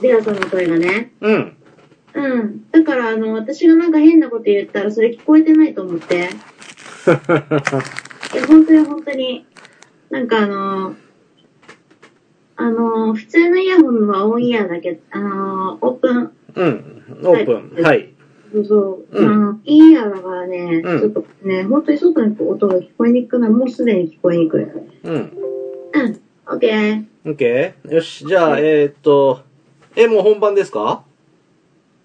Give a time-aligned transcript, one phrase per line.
[0.00, 1.12] デラさんの声がね。
[1.20, 1.56] うん。
[2.14, 2.70] うん。
[2.70, 6.16] だから、あの、私がなんか変なこと言ったら、それ聞こえてないと思って。
[8.34, 9.46] いや、本当に本当に。
[10.10, 10.96] なんかあの、
[12.56, 17.04] あの、普通のイヤホンはオンイヤーだけど、あの、オープン、うん。
[17.24, 17.82] オープン。
[17.82, 18.12] はい。
[18.52, 23.54] そうそう、うんあの、インイヤーだからね、うんちょっとね、本当に外に音が聞こえにくくなる。
[23.54, 24.64] もうすでに聞こえにくい。
[24.64, 25.14] うん。
[25.14, 25.32] うん。
[26.48, 27.04] オッケー。
[27.26, 29.42] オッケーよし、じゃあ、えーっと、
[30.02, 31.04] え、もう本番ですか？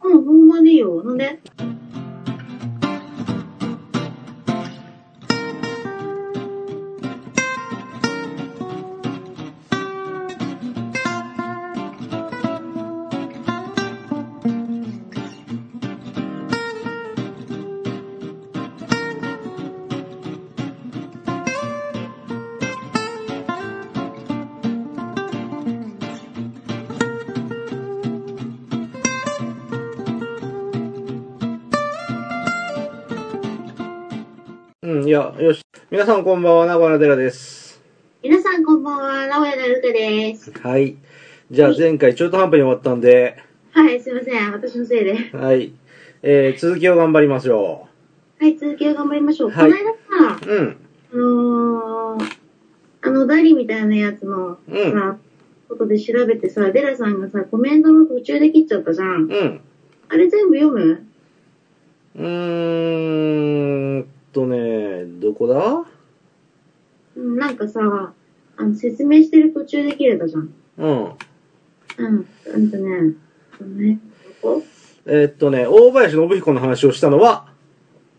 [0.04, 1.02] うん、本番でいいよ。
[1.02, 1.40] なんで？
[35.16, 35.62] や、よし。
[35.92, 37.82] 皆さんこんばんは、名古屋寺です。
[38.22, 40.52] 皆さんこんばんは、名古屋のルカです。
[40.62, 40.98] はい。
[41.50, 43.38] じゃあ、前回中途半端に終わったんで、
[43.72, 44.52] はい、すいません。
[44.52, 45.30] 私のせいで。
[45.32, 45.72] はい。
[46.22, 47.88] えー、続きを頑張りましょ
[48.42, 49.52] はい、続きを頑張りましょう。
[49.52, 50.50] はいこの間さ、う。
[50.52, 50.78] うん。
[51.14, 52.38] あのー、
[53.04, 55.18] あの、ダリみたいなやつの、うんさ、
[55.70, 59.32] ことで調べてさ、デラさんがさ、コメントの途中で切っちゃったじゃん。
[59.32, 59.62] うん。
[60.10, 61.08] あれ全部読む？
[62.18, 62.65] うーん
[65.36, 65.86] こだ？
[67.16, 68.14] うん、なんかさ、
[68.58, 70.54] あの、説明してる途中で切れたじゃん。
[70.78, 71.04] うん。
[71.98, 72.28] うん。
[72.48, 73.14] うんとね、
[74.42, 74.64] どこ
[75.06, 77.48] えーっとね、大林信彦の話をしたのは、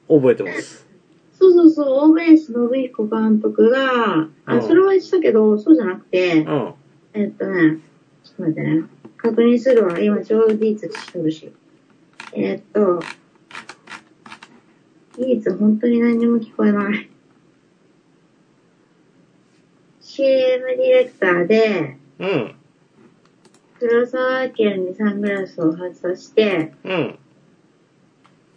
[0.08, 0.86] 覚えてます。
[1.32, 6.74] そうそうそう、大林信彦監督が、うあ、んそれはしたけど、そうじゃなくて、うん。
[7.12, 7.78] えっとね、
[8.24, 8.84] ちょっと待ってね。
[9.16, 9.98] 確認するわ。
[9.98, 11.52] 今、ちょうど技術してるし。
[12.32, 13.00] えっと、
[15.18, 17.10] 技術本当に何にも聞こえない。
[20.16, 22.54] CM ディレクターで、うん。
[23.78, 27.18] 黒沢家にサングラスを外さして、うん。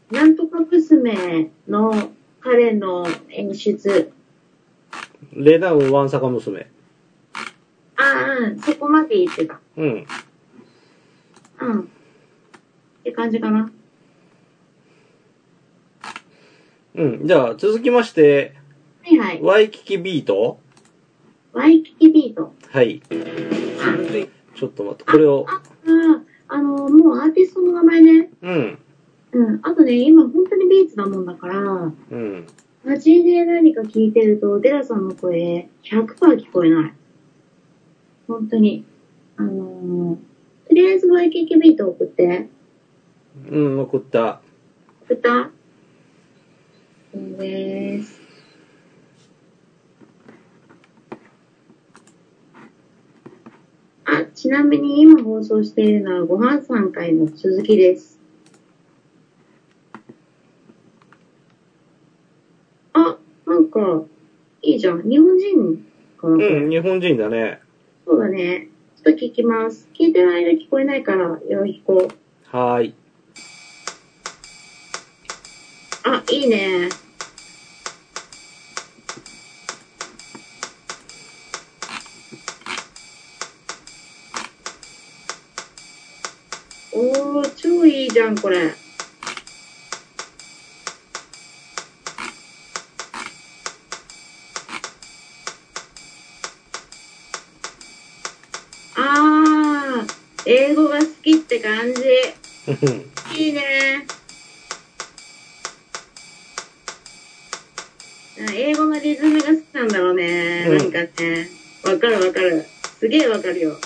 [0.10, 4.14] なんとか娘の彼の演出。
[5.34, 6.66] レナウンワンサカ娘。
[7.98, 9.60] ああ、うん、そこまで言ってた。
[9.76, 10.08] うん。
[11.60, 11.82] うん。
[11.82, 11.86] っ
[13.04, 13.70] て感じかな。
[16.96, 17.28] うん。
[17.28, 18.56] じゃあ、続きまして、
[19.04, 19.42] はいはい。
[19.42, 20.62] ワイキキビート
[21.60, 22.54] ワイキキビート。
[22.72, 23.02] はい。
[24.56, 25.62] ちょっと待って、これを、あ、
[26.48, 28.30] あ、あの、もうアーティストの名前ね。
[28.42, 28.80] うん。
[29.34, 29.60] うん。
[29.64, 32.48] あとね、今本当にビーツなもんだから、うん。
[32.86, 36.94] マジで何か聞いてると、デラさんの声100%聞こえない。
[38.30, 38.86] 本当に。
[39.36, 40.18] あのー、
[40.70, 42.48] とりあえずワイキキビート送って。
[43.52, 44.40] うん、送った。
[45.10, 45.52] 送った
[47.12, 48.30] そうです。
[54.12, 58.18] あ、ちなみに今放送しているのはご飯3回の続きです。
[62.94, 64.06] あ、なんか、
[64.62, 65.02] いいじゃん。
[65.02, 65.86] 日本人
[66.18, 67.60] かな、うん、日本人だね。
[68.06, 68.70] そうだね。
[69.04, 69.90] ちょっと聞きます。
[69.94, 72.08] 聞いてる間聞こえないから、よろしく。
[72.46, 72.94] はーい。
[76.06, 76.88] あ、いいね。
[87.02, 88.74] おー、超いいじゃん、これ。
[98.98, 100.12] あー、
[100.46, 102.02] 英語が好きって感じ。
[103.42, 104.06] いいね。
[108.46, 110.66] あ英語のリズムが好きなんだろうね。
[110.68, 111.50] うんなんかね。
[111.86, 112.66] わかるわかる。
[113.00, 113.80] すげえわかるよ。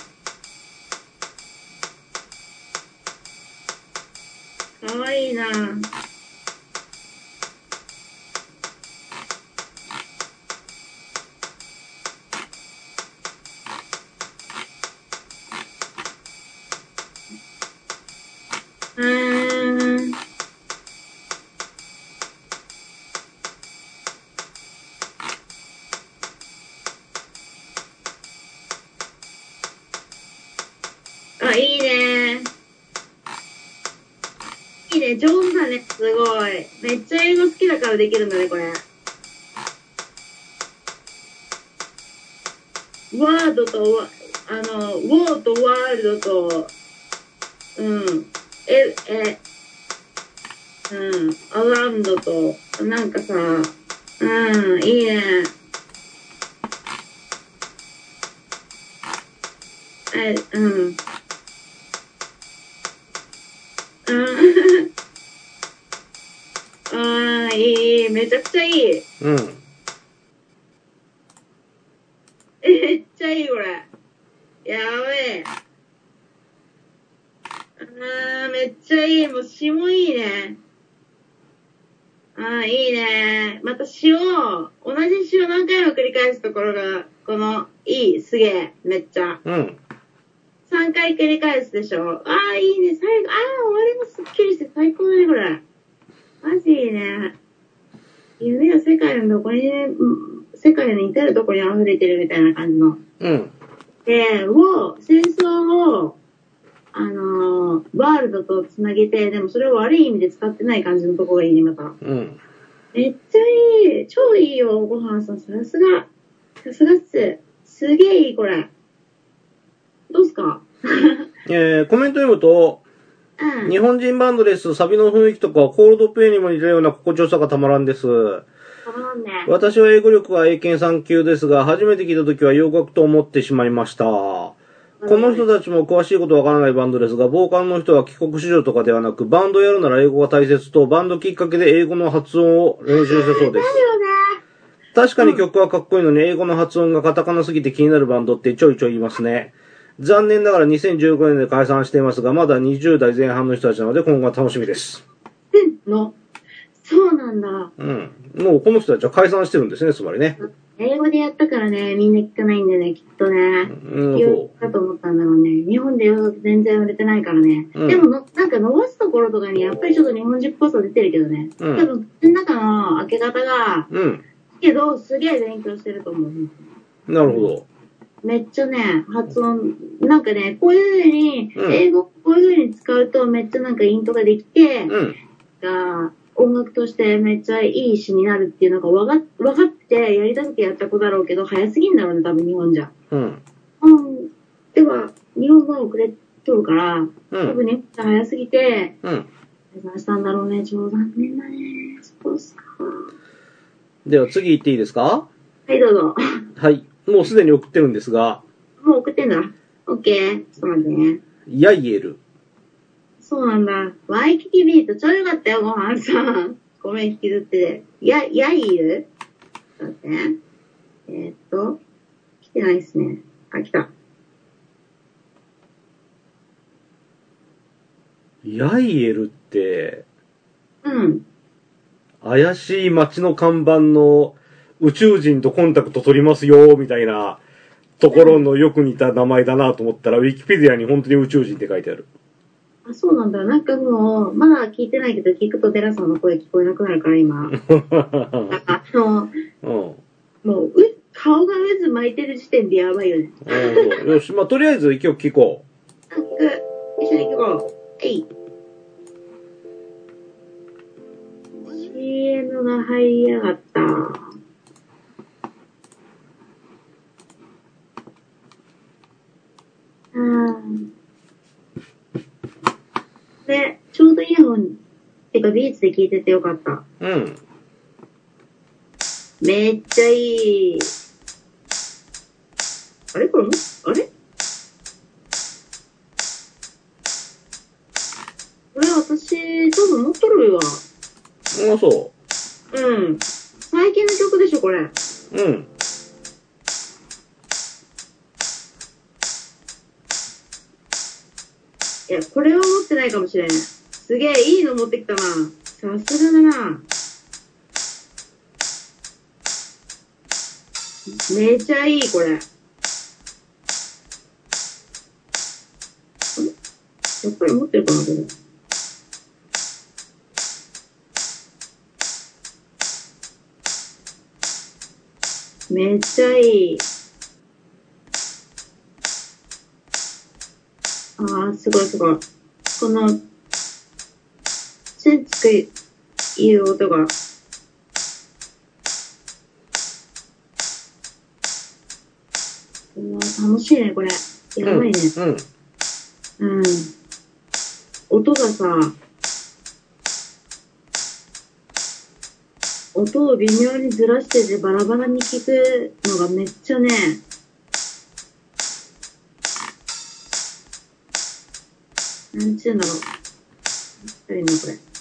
[5.23, 5.45] いいな
[18.95, 20.13] うん。
[31.41, 32.43] あ、いいね。
[34.91, 36.65] いいね、上手だね、すごい。
[36.81, 38.71] めっちゃ英語好きだからできるんだね、これ。
[43.17, 44.07] ワードと、
[44.47, 46.67] あの、ウォーとワールドと、
[47.77, 48.25] うん。
[48.65, 49.37] え、え、
[50.91, 50.95] う
[51.27, 51.35] ん。
[51.51, 55.21] アラウンドと、なんかさ、うん、いいね。
[60.15, 60.59] え、う
[60.89, 60.95] ん。
[66.95, 69.03] ああ、いい、いい、めちゃくちゃいい。
[69.21, 69.35] うん。
[72.63, 73.65] めっちゃいい、これ。
[74.65, 75.43] やべえ。
[77.79, 79.27] あー、めっちゃいい。
[79.27, 80.57] もう詩もいいね。
[82.35, 83.61] あー、いいね。
[83.63, 84.17] また詩を、
[84.83, 89.39] 同じ詩を何回も繰り返すところが、この、いい、すげえ、めっちゃ。
[89.45, 89.77] うん。
[90.71, 92.23] 3回繰り返すでしょ。
[92.25, 92.95] あー、いいね。
[92.95, 95.61] 最後、あー、終わりもすっきりして最高だね、これ。
[96.41, 97.42] マジいいね。
[98.39, 99.71] 夢は世界のどこに
[100.55, 102.97] 世界の至るところに溢れてるみたいな感じの。
[103.19, 103.49] うん。
[104.05, 106.17] で、を、戦争を、
[106.91, 111.83] あのーワールドとつなげて、でもそれを悪い意味で使ってない感じのとこがいいね、また。
[111.83, 112.39] うん。
[112.93, 113.39] めっちゃ
[113.97, 114.07] いい。
[114.07, 115.39] 超いいよ、ごはんさん。
[115.39, 116.05] さすが。
[116.63, 117.39] さすがっす。
[117.65, 118.67] すげえいい、これ。
[120.11, 120.61] どうすか？
[121.49, 122.82] えー、コメント読むと、
[123.39, 123.69] うん。
[123.69, 124.75] 日本人バンドです。
[124.75, 128.07] サビの雰囲気とかコールドプレイにも似たような心地よさがたまらんです。
[128.07, 129.45] ね。
[129.47, 134.05] 私は英語力は英検3級ですが、初めて聞いた時は洋楽と思ってしまいました。
[134.05, 143.67] この人たちも詳しいことわからないバンドですが、ボーカルの人は帰国子女とかではなく、バンドやるなら英語が大切と、バンドきっかけで英語の発音を練習したそうです。
[144.95, 149.53] 確かに曲はかっこいいのに、英語の発音がカタカナすぎて気になるバンドってちょいちょい言いますね。
[149.99, 155.05] 残念ながら2015年で解散していますが、まだ20代前半の人たちなので今後が楽しみです。
[155.87, 156.13] の。
[156.83, 157.71] そうなんだ。
[157.77, 158.11] うん。
[158.37, 160.37] もうこの人たちは解散してるんですね、つまりね。
[160.79, 163.69] 英語でやったからね、みんな聞かないんだよね、きっとね。
[163.85, 165.49] うん、言そうかと思ったんだろうね。
[165.69, 166.11] 日本で
[166.41, 167.67] 全然売れてないからね。
[167.75, 171.49] うんでもの、なんか伸ばすところとかにやっぱりちょっと日本人っぽさ出てるけどね。
[171.59, 173.99] うん多分、口の中の開け方が、う。
[173.99, 174.23] うん。
[174.59, 177.11] けど、すげえ勉強してると思う。
[177.11, 177.65] なるほど。
[178.23, 185.15] めっちゃね、発音、なんかね、こういう風に、うん英語こういう風に使うとめっちゃなんかイントができて、うん。
[185.61, 192.89] が、音楽としてめっちゃいい詩になるっていうのがわか分かってやりたくてやった子だろうけど、早すぎんだろうね、多分日本じゃ。
[193.11, 193.41] うん。
[193.81, 194.29] うん。
[194.73, 196.13] では、日本語遅れ
[196.45, 197.55] とるから、う多ん。
[197.57, 199.25] 分日本じゃ早すぎて、うん。
[199.73, 200.63] 解散したんだろうね。
[200.65, 201.99] 超残念だね。
[202.01, 202.63] そうっすか。
[204.07, 205.27] では次行っていいですか？
[205.67, 206.15] はい、どうぞ。
[206.55, 206.85] はい。
[207.07, 208.43] もうすでに送ってるんですが、
[208.81, 209.41] もう送ってんだ。
[209.87, 210.45] オッケー。
[210.45, 211.19] ちょっと待ってね。
[211.49, 212.17] ヤイエル。
[213.19, 213.93] そうなんだ。
[214.07, 216.57] ワイキキビート超良かったよ、ごはんさん。
[216.81, 217.83] ごめん、引きずってて。
[218.01, 219.07] や、やいる？
[219.79, 220.35] ちょっと待ってね。
[221.07, 221.79] えー、っと、
[222.41, 223.19] 来てないっすね。
[223.51, 223.89] あ、来た。
[228.45, 230.03] ヤイエルって、
[230.83, 231.25] うん。
[232.21, 234.35] 怪しい街の看板の
[234.83, 237.39] 宇宙人とコンタクト取りますよ、みたいな
[237.99, 242.05] ところのよく似た名前だなと思ったら、ウィキペディアに本当に宇宙人って書いてある。
[242.89, 243.45] あ、そうなんだ。
[243.45, 247.49] なんかもう、まだ聞いてないけど、聞くとデラさんの声聞こえなくなるから、今。
[248.67, 249.29] あの、
[249.63, 249.71] うん。
[249.71, 249.95] も
[250.43, 250.73] う、う、
[251.13, 253.31] 顔が渦巻いてる時点でやばいよね。
[254.03, 254.09] うん。
[254.11, 255.63] よし、まあ、とりあえず一曲聴こ
[256.09, 256.29] なんか、
[257.01, 258.05] 一緒に行こう。
[258.05, 258.25] えい。
[261.71, 263.81] CM が入りやがった。
[270.15, 270.89] あー
[273.47, 274.77] で、ちょうどイヤホン、
[275.31, 276.71] てかビーツで聞いててよかった。
[276.71, 276.85] う。
[277.01, 277.35] うん。
[279.41, 280.79] めっちゃいい。
[283.13, 283.27] あれ？
[283.27, 283.43] これ？
[283.43, 283.51] も、
[283.83, 284.09] あれ？
[288.73, 290.61] これ私、多分持っとるわ。
[290.61, 292.11] あ、そ
[292.71, 293.19] うん。
[293.19, 294.79] 最近の曲でしょ、これ。
[294.79, 294.89] う。
[295.35, 295.67] うん。
[302.09, 303.49] いや、これは持ってないかもしれん。
[304.05, 305.19] すげえ、いいの持ってきたな。
[305.21, 305.27] さ
[306.05, 306.81] すがだな。
[311.33, 312.31] めちゃいい、これ。
[312.31, 312.41] やっ
[317.39, 318.15] ぱり持ってるかな、これ。
[325.69, 326.77] めっちゃいい。
[331.19, 332.19] ああ、すごいすごい。
[332.81, 333.21] この、
[335.03, 335.69] チンチ
[336.37, 336.95] クいう音が。
[336.95, 337.07] うわ
[342.95, 344.07] 楽しいね、これ。
[344.55, 344.99] やばいね。
[346.39, 346.57] うん。
[346.57, 346.63] うん。
[348.53, 348.79] さ、
[352.93, 356.89] 音を微妙にずらしててバラバラに聞くのがめっちゃね、
[362.33, 362.95] なんちゅうんだろう。
[364.29, 364.92] 何やこれ。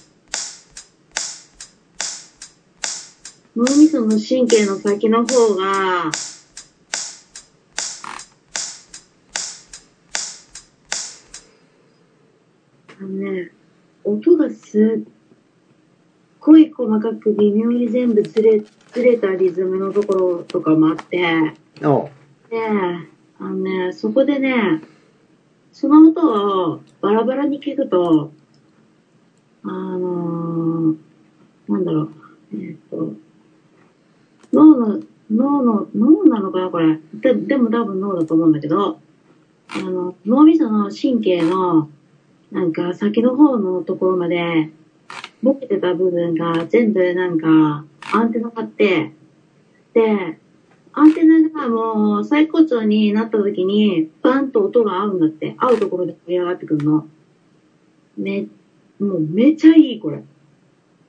[3.55, 6.11] 脳みその神経の先の方が、
[12.99, 13.51] あのね、
[14.05, 15.13] 音がすっ
[16.41, 21.19] ごい細かく微妙に全部ずれ、ずれたリズムのところとかもあって、
[22.49, 22.59] で、
[23.39, 24.81] あのね、そこでね、
[25.73, 28.33] その音をバラバラに聞くと、
[29.65, 30.97] あのー、
[31.69, 32.13] なんだろう、
[32.55, 33.13] えーっと、
[34.53, 36.99] 脳の、脳の、脳なのかなこれ。
[37.15, 38.99] ででも多分脳だと思うんだけど、
[39.75, 41.89] あの、脳みその神経の、
[42.51, 44.71] なんか先の方のところまで、
[45.43, 49.13] ボケてた部分が全部なんか、アンテナがあって、
[49.95, 50.39] で、
[50.93, 55.55] アンテナがもう最高潮になった時に、バンと音が合うんだって。
[55.57, 57.07] 合うところで盛り上がってくるの。
[58.19, 58.47] め、
[59.01, 60.23] もうめちゃいい、これ。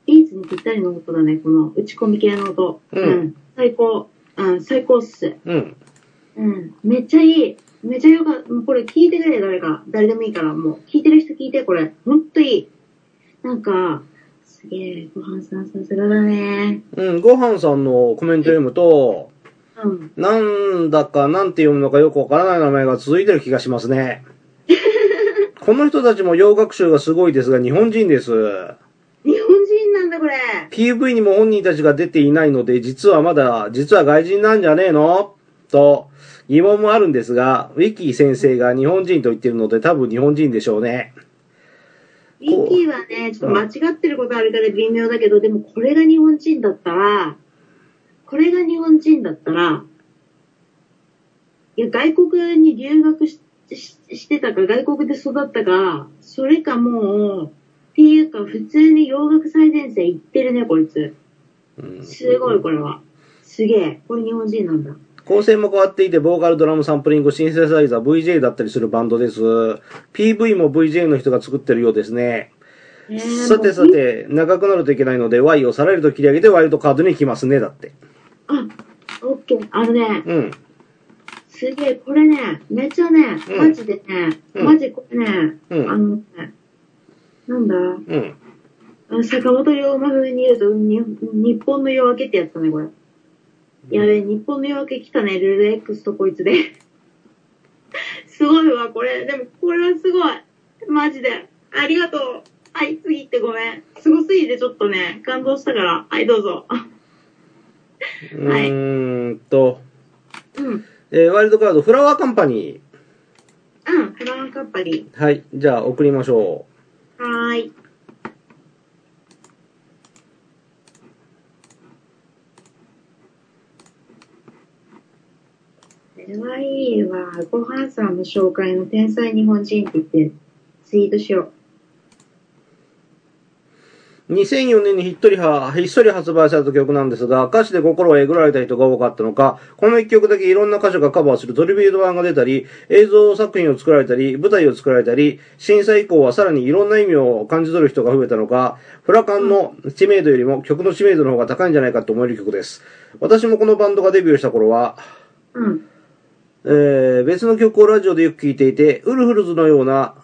[0.05, 2.81] ビーツにぴったりの音だね、この打ち込み系の音。
[2.91, 4.09] うん最高。
[4.35, 5.35] うん、最高っす。
[5.45, 5.75] うん。
[6.37, 6.75] うん。
[6.83, 7.57] めっちゃいい。
[7.83, 8.51] めっちゃよかった。
[8.51, 9.83] もうこれ聞いてくれ、誰か。
[9.89, 10.79] 誰でもいいから、もう。
[10.87, 11.93] 聞いてる人聞いて、これ。
[12.05, 12.69] ほんといい。
[13.43, 14.01] なんか、
[14.43, 16.81] すげえ、ごはんさんさすがだね。
[16.95, 19.31] うん、ごはんさんのコメント読むと、
[19.83, 20.11] うん。
[20.15, 24.23] なんだかなんて読むのかよくわからない名前が続いてる気がしますね。
[25.59, 28.31] この人たちも洋楽集がすごいですが、日本人です。
[30.71, 35.35] PV にも本人たちが出ていないので、実はまだ、実は外人なんじゃねえの？
[35.69, 36.09] と、
[36.47, 41.13] 疑問もあるんですが、ウィキー先生が日本人と言ってるので、多分日本人でしょうね。
[42.41, 47.37] ウィキーはね、ちょっと間違ってることあるから微妙だけど、でもこれが日本人だったら、
[48.25, 49.83] これが日本人だったら、
[51.75, 53.39] いや、外国に留学し
[53.71, 57.51] ししてたか、外国で育ったか、それかもう、
[57.93, 61.13] っていうか、普通に洋楽最前線行ってるね、こいつ。
[61.77, 63.01] うんすごい、これは。
[63.43, 64.01] すげえ。
[64.07, 64.95] これ日本人なんだ。
[65.25, 69.41] 構成も変わっていて、ボーカル、ドラム、サンプリング、シンセサイザー、VJ だったりするバンドです。
[70.13, 72.51] PV も VJ の人が作ってるようですね。
[73.09, 73.85] えーさてさ。
[73.87, 77.91] て、長くなるといけないので、Y をさらりと切り上げてワイルドカードに行きますね、だって。
[78.47, 78.65] あ、
[79.21, 79.67] オッケー。
[79.69, 80.51] あのね、うん。
[81.49, 86.23] すげえ、これね、めっちゃね、うんマジでね、うんマジこれね、うんあのね、
[87.47, 88.35] なんだ、うん。
[89.09, 92.87] あの坂本龍馬風に言うと、に日本の夜明けってやつだね、これ。
[93.91, 96.53] やべえ、日本の夜明け来たね、ルル X とこいつで。
[98.27, 99.25] すごいわ、これ。
[99.25, 100.31] でも、これはすごい。
[100.87, 101.47] マジで。
[101.71, 102.21] ありがとう。
[102.71, 103.83] はい、次行ってごめん。
[103.97, 106.05] すごすぎてちょっとね、感動したから。
[106.09, 106.65] はい、どうぞ。
[108.33, 109.79] うーんと、
[110.57, 110.83] うん。
[111.11, 112.81] えーワイルドカード、フラワーカンパニ
[113.85, 115.21] うん、フラワーカッパリー。
[115.21, 115.43] はい。
[115.53, 116.72] じゃあ、送りましょー。
[117.17, 117.73] はーい。
[126.15, 127.31] これはいいわ。
[127.51, 130.31] ごはんさんの紹介の天才日本人って言って、
[130.85, 131.62] ツイートしよう。
[134.33, 152.83] 2004年にひっとりは、ひっそり発売された曲なんですが、歌詞で心をえぐられた人が多かったのか、この一曲だけいろんな歌手がカバーするトリビュート版が出たり、映像作品を作られたり、舞台を作られたり、審査以降はさらにいろんな意味を感じ取る人が増えたのか、フラカンの知名度よりも曲の知名度の方が高いんじゃないかと思える曲です。
[153.19, 154.97] 私もこのバンドがデビューした頃は、
[155.53, 155.61] う。
[155.61, 155.85] うん。
[156.65, 160.15] えー別の曲をラジオでよく聴いていて、ウルフルズのような、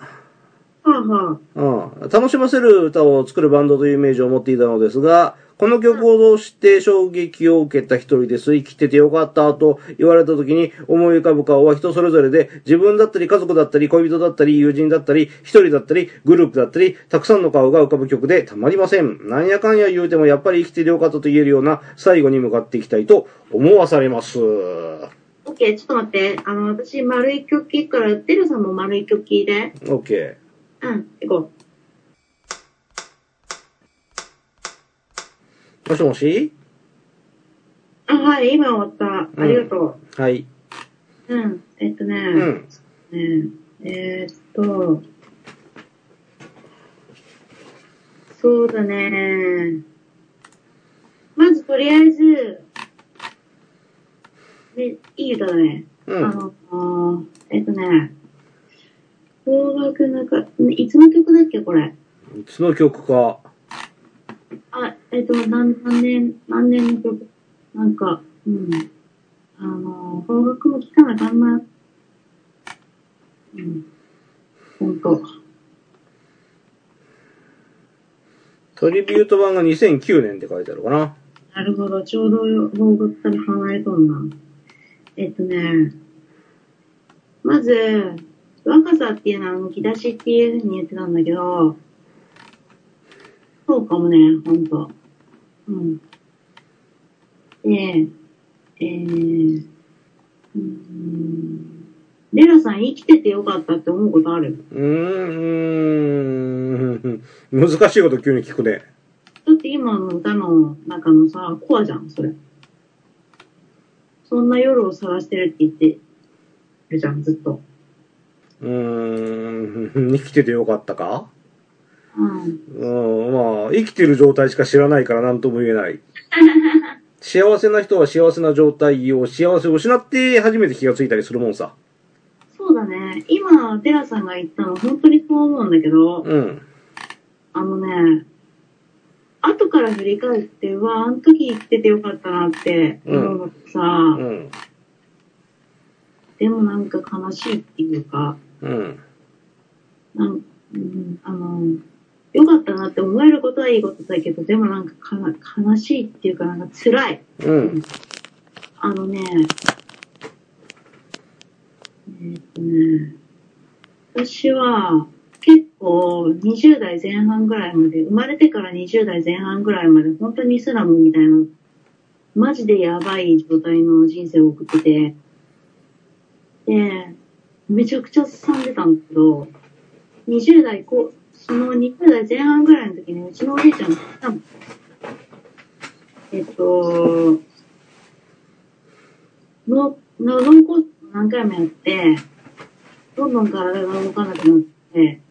[1.55, 8.55] うん、楽しませる歌を作るバンドというイメージを持っていたのですが、この曲を知って衝撃を受けた一人です。
[8.55, 19.27] 生きててよかったと言われた時に思い浮かぶ顔は人それぞれで、自分だったり家族だったり恋人だったり友人だったり一人だったりグループだったりたくさんの顔が浮かぶ曲でたまりません。
[19.27, 24.39] なんやかんや言うてもやっぱり生きててよかったと言えるような最後に向かっていきたいと思わされます。
[24.39, 26.39] オッケー、ちょっと待って。
[26.45, 29.73] あの、私、丸い曲聞くから、テルさんも丸い曲聞いて。
[29.81, 30.35] OK。
[30.81, 31.51] うん、行こ
[35.89, 36.53] もしもし？
[38.07, 38.13] う。
[38.13, 39.41] あ、はい、今終わった。
[39.41, 40.45] ありがとはい。
[41.27, 41.35] う。
[41.35, 43.41] うん、えっとね、うん。
[43.41, 43.49] ね
[43.81, 45.01] えーっと、
[48.39, 49.81] そうだね。
[51.35, 52.63] まずとりあえず、
[54.75, 55.85] ね、いい歌だね。
[56.05, 56.25] うん。
[56.25, 56.31] あ
[56.71, 58.13] の、えっとね、
[59.49, 61.95] 邦楽中、いつの曲だっけ、これ？
[62.39, 63.39] いつの曲か。
[64.71, 67.27] あ、えっと、何、何年、何年の曲？
[67.73, 68.69] なんか、うん。
[69.57, 71.61] あの、邦楽も聞かなあかんな。
[73.55, 73.85] うん。
[74.77, 75.23] ほんと。
[78.75, 81.15] トリビュート版が2009年って書いてあるかな。
[81.55, 82.03] なるほど。
[82.03, 82.37] ちょうど
[82.69, 84.35] 邦楽から離れとんな。
[85.17, 85.91] えっとね、
[87.43, 88.28] まず、
[88.69, 91.75] 若さっていうのはむき出しっていうふうに言ってたんだけど、
[93.67, 94.91] そうかもね、ほんと。
[95.67, 95.97] うん。
[97.63, 98.07] で、
[98.79, 99.67] えー、
[100.55, 101.87] うーん、
[102.31, 104.63] レラさん生きててよかったって思うことある？
[104.71, 104.79] うー
[107.07, 107.23] ん。
[107.51, 108.83] 難しいこと急に聞くね。
[109.45, 112.33] だって今の歌の中のさ、コアじゃん、それ。
[114.25, 115.97] そんな夜を探してるって言って
[116.89, 117.61] るじゃん、ずっと。
[118.61, 120.11] うーん。
[120.17, 121.27] 生きててよかったか？
[122.17, 122.59] うん。
[122.75, 125.99] うん、まあ、生きてる状態しか知らないから何とも言えない。
[127.21, 131.73] 幸せな人は幸せな状態を幸せを失って初めて気がついたりするもんさ。
[132.57, 133.23] そうだね。
[133.27, 136.61] 今、テラさんが言ったの、本当にそう思うんだけど、うん。
[137.53, 138.25] あのね、
[139.41, 144.49] 後から振り返って、うわ、あの時生きててよかったなって思うのってさ、うん。
[146.37, 148.99] でもなんか悲しいっていうか、うん。
[150.15, 150.41] なん
[150.73, 151.61] うん、あの、
[152.33, 157.21] よかったなって思えることはいいことだけど、でもなんかかな悲しいっていうか、なんか辛い。
[157.39, 157.83] うん。
[158.79, 159.19] あのね、
[162.21, 163.15] えーっとね、
[164.13, 165.07] 私は
[165.41, 171.43] 結構20代前半ぐらいまで、生まれてから20代前半ぐらいまで本当にイスラムみたいな、
[172.35, 175.15] マジでやばい状態の人生を送ってて、
[176.67, 177.15] で、
[177.69, 179.47] めちゃくちゃすさんでたんだけど、
[180.27, 184.39] 20代こう、その20代前半ぐらいの時にうちのおじいちゃんが来たの。
[186.31, 187.39] えっと、
[189.67, 192.17] の、の、脳梗塞何回もやって、
[193.15, 194.59] どんどん体が動かなくなっ
[194.93, 195.21] て、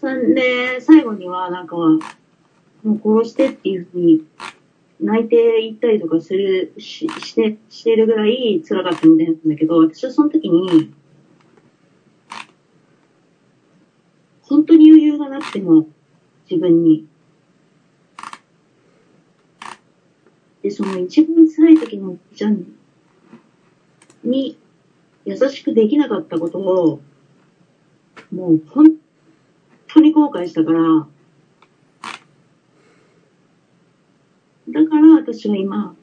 [0.00, 2.00] そんで、最後にはなんか、も
[2.84, 4.24] う殺してっていうふうに
[5.00, 10.92] 泣いていったりとかする、し、して、してるぐらい辛かったみたいなんだけど、私はその時に、
[14.52, 15.86] 本当に余裕がなくても、
[16.44, 17.06] 自分に。
[20.62, 22.66] で、その一番辛い時のじゃん
[24.22, 24.58] に
[25.24, 27.00] 優しくできなかったことを、
[28.30, 28.88] もう本
[29.88, 30.82] 当に後悔したから、
[34.68, 35.96] だから私は今、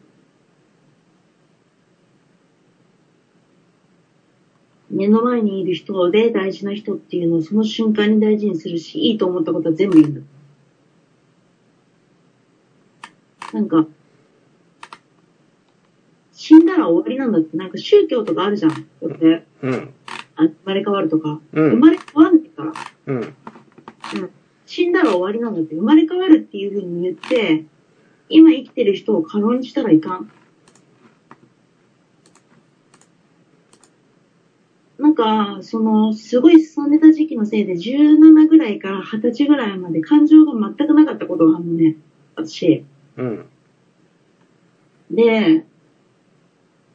[5.00, 10.22] 目の前にいる人で大事な人っていうのをその瞬間に大事にするし、いいと思ったことは全部言うんだ。
[13.54, 13.88] なんか、
[16.34, 18.72] 死んだら終わりなんだって、なんか宗教とかあるじゃん。
[18.72, 18.76] だ
[19.08, 19.94] って、うん。
[20.36, 21.40] あ生まれ変わるとか。
[21.54, 22.74] うん生まれ変わんねえから。
[23.06, 23.16] うん。
[23.16, 23.34] うん。
[24.66, 27.64] 死んだら終わりなんだって、生まれ変わるっていう風に言って、
[28.28, 30.30] 今生きてる人を過論にしたらいかん
[35.20, 41.98] か、その、すごい進んでた時期のせいで、17ぐらいから20歳ぐらいまで感情が全くなかったことがあるのね。
[42.36, 42.86] 私。
[43.18, 43.46] うん。
[45.12, 45.66] で、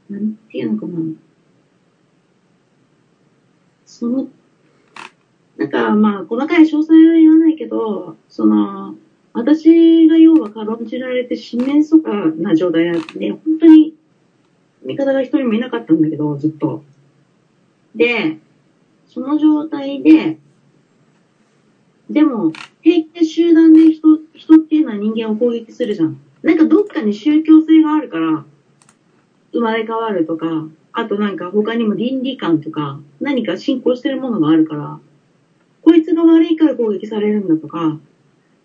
[0.08, 0.98] なんていうのかな。
[3.84, 4.28] その、
[5.58, 8.96] なんかまあ、細かい詳細は言わないけど、その、
[9.34, 13.94] 私が要は軽んじられて四面楚歌な状態で、本当に
[14.84, 16.82] 味方が一人もいなかったんだけど、ずっと。
[17.94, 18.38] で、
[19.07, 20.38] その状態で、
[22.11, 22.52] でも、
[22.83, 26.20] 平気で集団で人、人っていうのは人間を攻撃するじゃん。
[26.42, 28.44] なんかどっかに宗教性があるから、
[29.52, 30.46] 生まれ変わるとか、
[30.92, 34.98] あとなんか他にも倫理観とか、何か信仰してるものがあるから、
[35.83, 37.98] こいつが悪いから攻撃されるんだとか、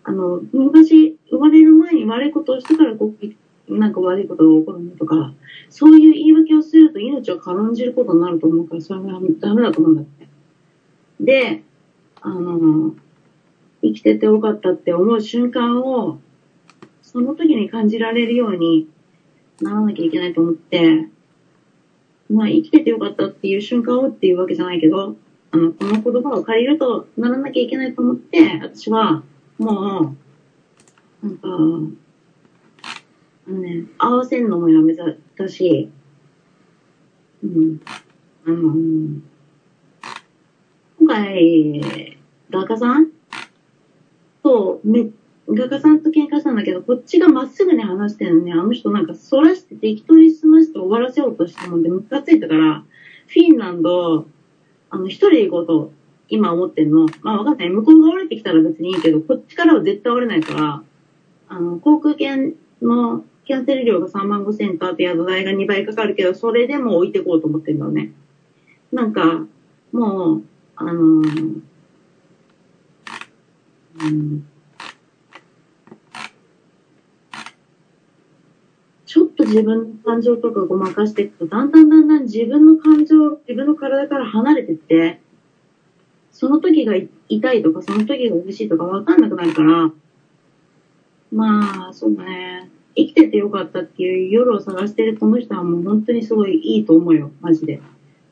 [0.03, 3.37] あの、昔、生まれる前に悪いことをしてから攻撃、
[3.69, 5.33] なんか悪いことが起こるんだとか、
[5.69, 10.27] そういう言い訳をすると命を軽んじることになると思うから、それはダメだと思うんだって。
[11.19, 11.63] で、
[12.21, 12.95] あの、
[13.81, 16.19] 生きててよかったって思う瞬間を、
[17.01, 18.87] その時に感じられるように
[19.61, 21.07] ならなきゃいけないと思って、
[22.29, 25.15] まあ生きててよかったっていう瞬間をっていうわけじゃないけど、
[25.51, 29.23] あの、この言葉を借りるとならなきゃいけないと思って、私は
[29.57, 30.15] も
[31.23, 31.47] う、なんか、
[33.53, 34.95] ね、合わせんのもやめ
[35.37, 35.89] たし、
[37.43, 37.81] うん、
[38.45, 39.21] あの、
[40.99, 42.17] 今回、
[42.49, 43.07] 画家さん？
[44.43, 45.09] と、め、
[45.47, 52.83] 画家さんと喧嘩したんだけど、こっちがまっすぐに話してるのに、あの人なんか反らして適当に済まして終わらせようとしたもんで、ムカついたから、
[53.27, 54.27] フィンランド、
[54.89, 55.91] あの、一人で行こうと、
[56.27, 57.07] 今思ってんの。
[57.21, 57.69] まあわかんない。
[57.69, 60.83] 向こうが降りてきたら別にいいけど、こっちからは絶対降れないから、
[61.47, 68.11] あの、航空券のキャンセル料が3万5千と、あと宿代が2倍かかるけど、それでも置いてこうと思ってるのね。
[68.91, 69.43] なんか、
[69.91, 70.43] もう、
[70.75, 71.61] あのー
[74.01, 74.47] うん、
[79.07, 85.19] ちょっと自分の感情とかごまかしていくと、だんだんだんだん自分の感情、自分の体から離れてって、
[86.31, 86.93] その時が
[87.29, 89.91] 痛いとか、その時が嬉しいとかわかんなくなるから、
[91.31, 92.68] まあ、そうだね。
[93.05, 97.81] 生きててよかったっていう夜を探してるこの人はもう本当にすごいいいと思うよ、マジで。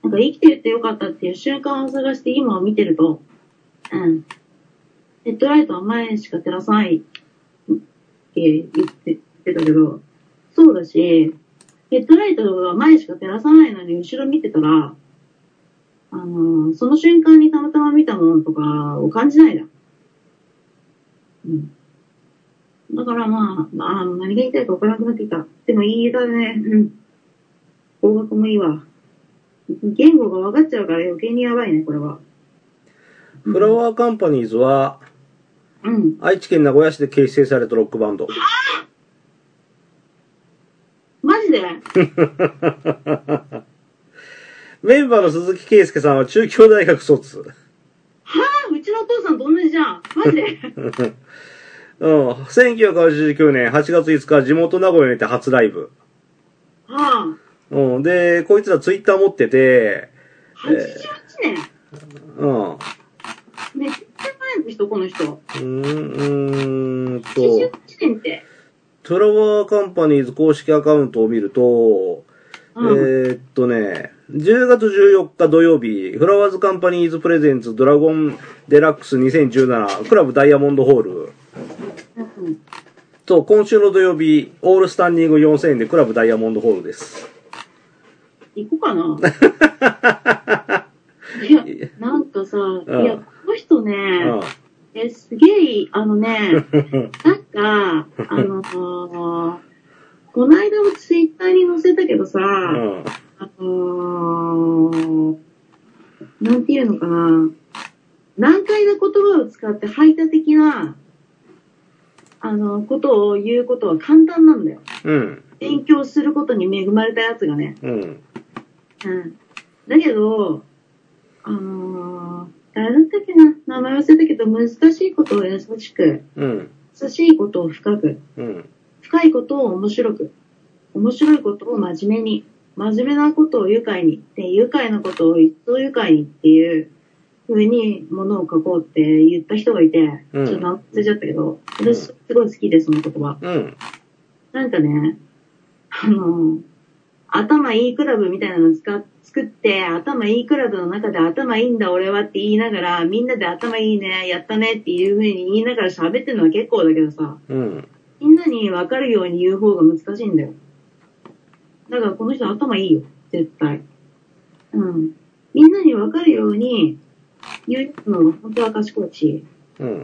[0.03, 3.21] なんか生きててよかったっていう瞬間を探して今を見てると、
[3.91, 4.25] うん。
[5.23, 7.06] ヘッドライトは前しか照らさないって
[8.36, 10.01] 言って言ってたけど、
[10.56, 11.36] そうだし、
[11.89, 14.93] ヘッドライトは前しか照らさないのに後ろ見てたら、
[16.12, 19.69] あのその瞬間にたまたま見たものとかを感じないじゃん。
[21.47, 21.76] うん。
[22.97, 25.45] だからまあ、まあ、何が言いたいか分からなくなってきた。
[25.65, 26.62] でもいいだね。
[26.65, 26.91] うん。
[28.01, 28.83] 方角もいいわ。
[29.83, 32.19] 言語が分かっちゃうから余計にやばいね、これは。
[33.43, 34.99] フラワーカンパニーズは、
[35.83, 36.17] うん。
[36.21, 38.27] 愛知県名古屋市で結成されたロックバンド。
[41.21, 41.62] マジで？
[44.83, 47.39] メンバーの鈴木圭介さんは中京大学卒。
[47.39, 47.53] は
[48.69, 50.01] あ、うちのお父さんと同じじゃん。
[50.15, 50.60] マジで？
[51.99, 52.29] うん。
[52.29, 55.91] 1989年8月5日、地元名古屋にて初ライブ。
[56.88, 57.38] は
[57.71, 58.03] あ、うん。
[58.03, 60.10] で、こいつらツイッター持ってて、
[60.55, 60.77] 88
[61.43, 61.57] 年。
[62.38, 62.77] うん。
[63.75, 64.03] めっちゃ
[64.57, 65.23] 前の人、この人。
[65.23, 68.43] うーん、うーんと、88年って。
[69.03, 72.25] フラワーカンパニーズ公式アカウントを見ると、
[72.75, 72.88] うん。
[72.88, 81.33] えーっとね、10月14日土曜日、フラワーズカンパニーズプレゼンツドラゴンデラックス2017クラブダイヤモンドホール
[82.47, 82.62] うん
[83.27, 87.29] と、今週の土曜日、オールスタンディング4000円でクラブダイヤモンドホールです。
[88.55, 89.17] 行こうかな
[91.45, 91.65] いや、
[91.99, 93.97] なんかさ、いや、この人ね、う
[94.38, 94.39] ん。
[94.93, 95.45] え、すげ
[95.81, 96.53] え、あのね、
[97.25, 99.57] なんか、あのー
[100.31, 103.03] この間もツイッターに載せたけどさ、うん。
[103.39, 105.38] あのー
[106.39, 107.49] なんていうのかな、
[108.38, 110.95] 難解な言葉を使って排他的な、
[112.47, 114.79] あの、ことを言うことは簡単なんだよ。
[115.03, 115.43] うん。
[115.60, 117.75] 勉強することに恵まれたやつがね。
[117.81, 117.91] うん。
[117.91, 118.21] うん。
[119.88, 120.63] だけど、
[121.43, 126.69] あのー誰だったっけな名前忘れたけど、難しいことを優しく、うん。
[127.01, 128.69] 優しいことを深く、うん。
[129.01, 130.31] 深いことを面白く、
[130.93, 136.91] 面白いことを真面目に、真面目なことを愉快に、で、愉快なことを一層愉快にっていう
[137.47, 143.38] 風にものを書こうって言った人がいて、うんちょっと忘れちゃったけど、私すごい好きです、その言葉。
[143.41, 143.77] うん。
[144.51, 145.17] なんかね、
[145.89, 146.60] あの、
[147.29, 157.88] 頭いいクラブみたいなの使っ作って、頭いいクラブの中で頭いいんだ俺はって言いながら、みんなで頭いいね、やったねっていう風に言いながら喋ってるのは結構だけどさ、うん。
[158.21, 160.53] みんなに分かるように言う方が難しいんだよ。
[161.89, 163.81] だからこの人頭いいよ、絶対。
[164.73, 165.12] うん。
[165.53, 166.97] みんなに分かるように
[167.67, 169.45] 言うのが本当は賢いし、
[169.80, 170.03] うん。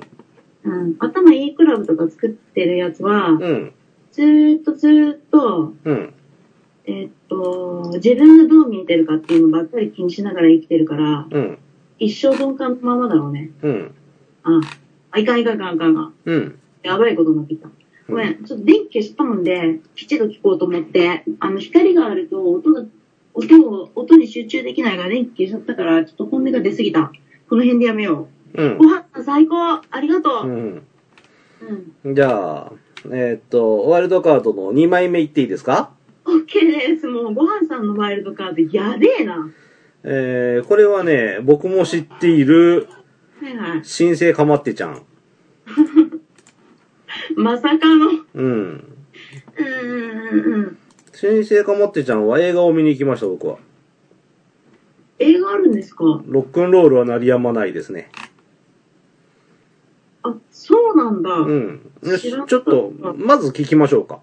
[0.63, 0.95] うん。
[0.99, 3.73] 頭いいクラブとか作ってるやつは、うん。
[4.12, 6.13] ずーっとずーっと、うん。
[6.86, 11.58] えっと、自分がどう見えてるかっていうのばっかり気にしながら生きてるから、うん。
[11.99, 13.52] 一生鈍感のままだろうね。
[13.62, 13.95] うん。
[14.43, 14.60] あ、
[15.12, 16.13] あいかんいかんいかんいかんいかん。
[16.26, 16.60] うん。
[16.84, 17.69] やばいことになってきた。
[18.10, 22.84] ごめん、ちょっと電気消したもんで、きちっと聞こうと思って、あの、光があると、音が、
[23.34, 27.13] 音を、音に集中できないから電気消しちゃったから、ちょっと本音が出すぎた。
[27.53, 28.77] この辺でやめようう。
[28.79, 29.55] ご飯最高
[29.91, 30.81] ありがとう、ん。
[32.03, 32.71] うん、じゃあ、
[33.11, 35.91] えーっと、ワイルドカードの2枚目いっていいですか？
[36.25, 37.05] オッケーです。
[37.05, 39.51] もう、ご飯さんのワイルドカード、やべえな。
[40.03, 42.87] えー、これはね、僕も知っている、
[43.39, 43.81] はいはい。
[43.83, 45.03] 新生かまってちゃん。
[47.37, 48.09] まさかの。
[48.33, 48.43] うん。
[48.43, 48.83] うん
[49.53, 50.77] うんうんうん。
[51.13, 53.59] 新生かまってちゃんは映画を見に行きました、僕は。
[55.93, 56.03] ですか？
[56.27, 58.10] ロックンロールは鳴りやまないですね。
[60.23, 61.29] あ、そうなんだ。
[61.32, 61.91] うん。
[62.03, 64.19] よし、知らなかったちょっと、まず聞きましょうか。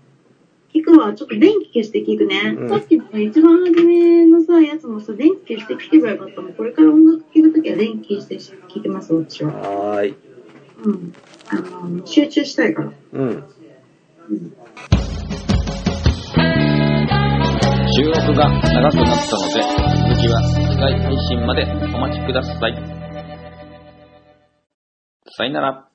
[0.73, 1.13] 聞くわ。
[1.15, 2.57] ちょっと電気消して聞くね。
[2.59, 6.53] うんさっきの一番初めのさ、やつもさ、電気消して聞けばよかったもん。
[6.55, 9.53] これから音楽聴くときは電気消して聞いてます、私は。
[9.53, 10.15] はーい。
[10.85, 11.13] うん。
[11.49, 11.57] あ
[11.89, 12.93] の、集中したいから。
[13.13, 13.29] うん。
[13.29, 13.45] うん。
[17.93, 19.55] 収録が長くなったので、
[20.15, 20.41] 続きは
[20.81, 21.65] 回配信まで
[21.95, 22.75] お待ちください。
[25.37, 25.90] さよなら。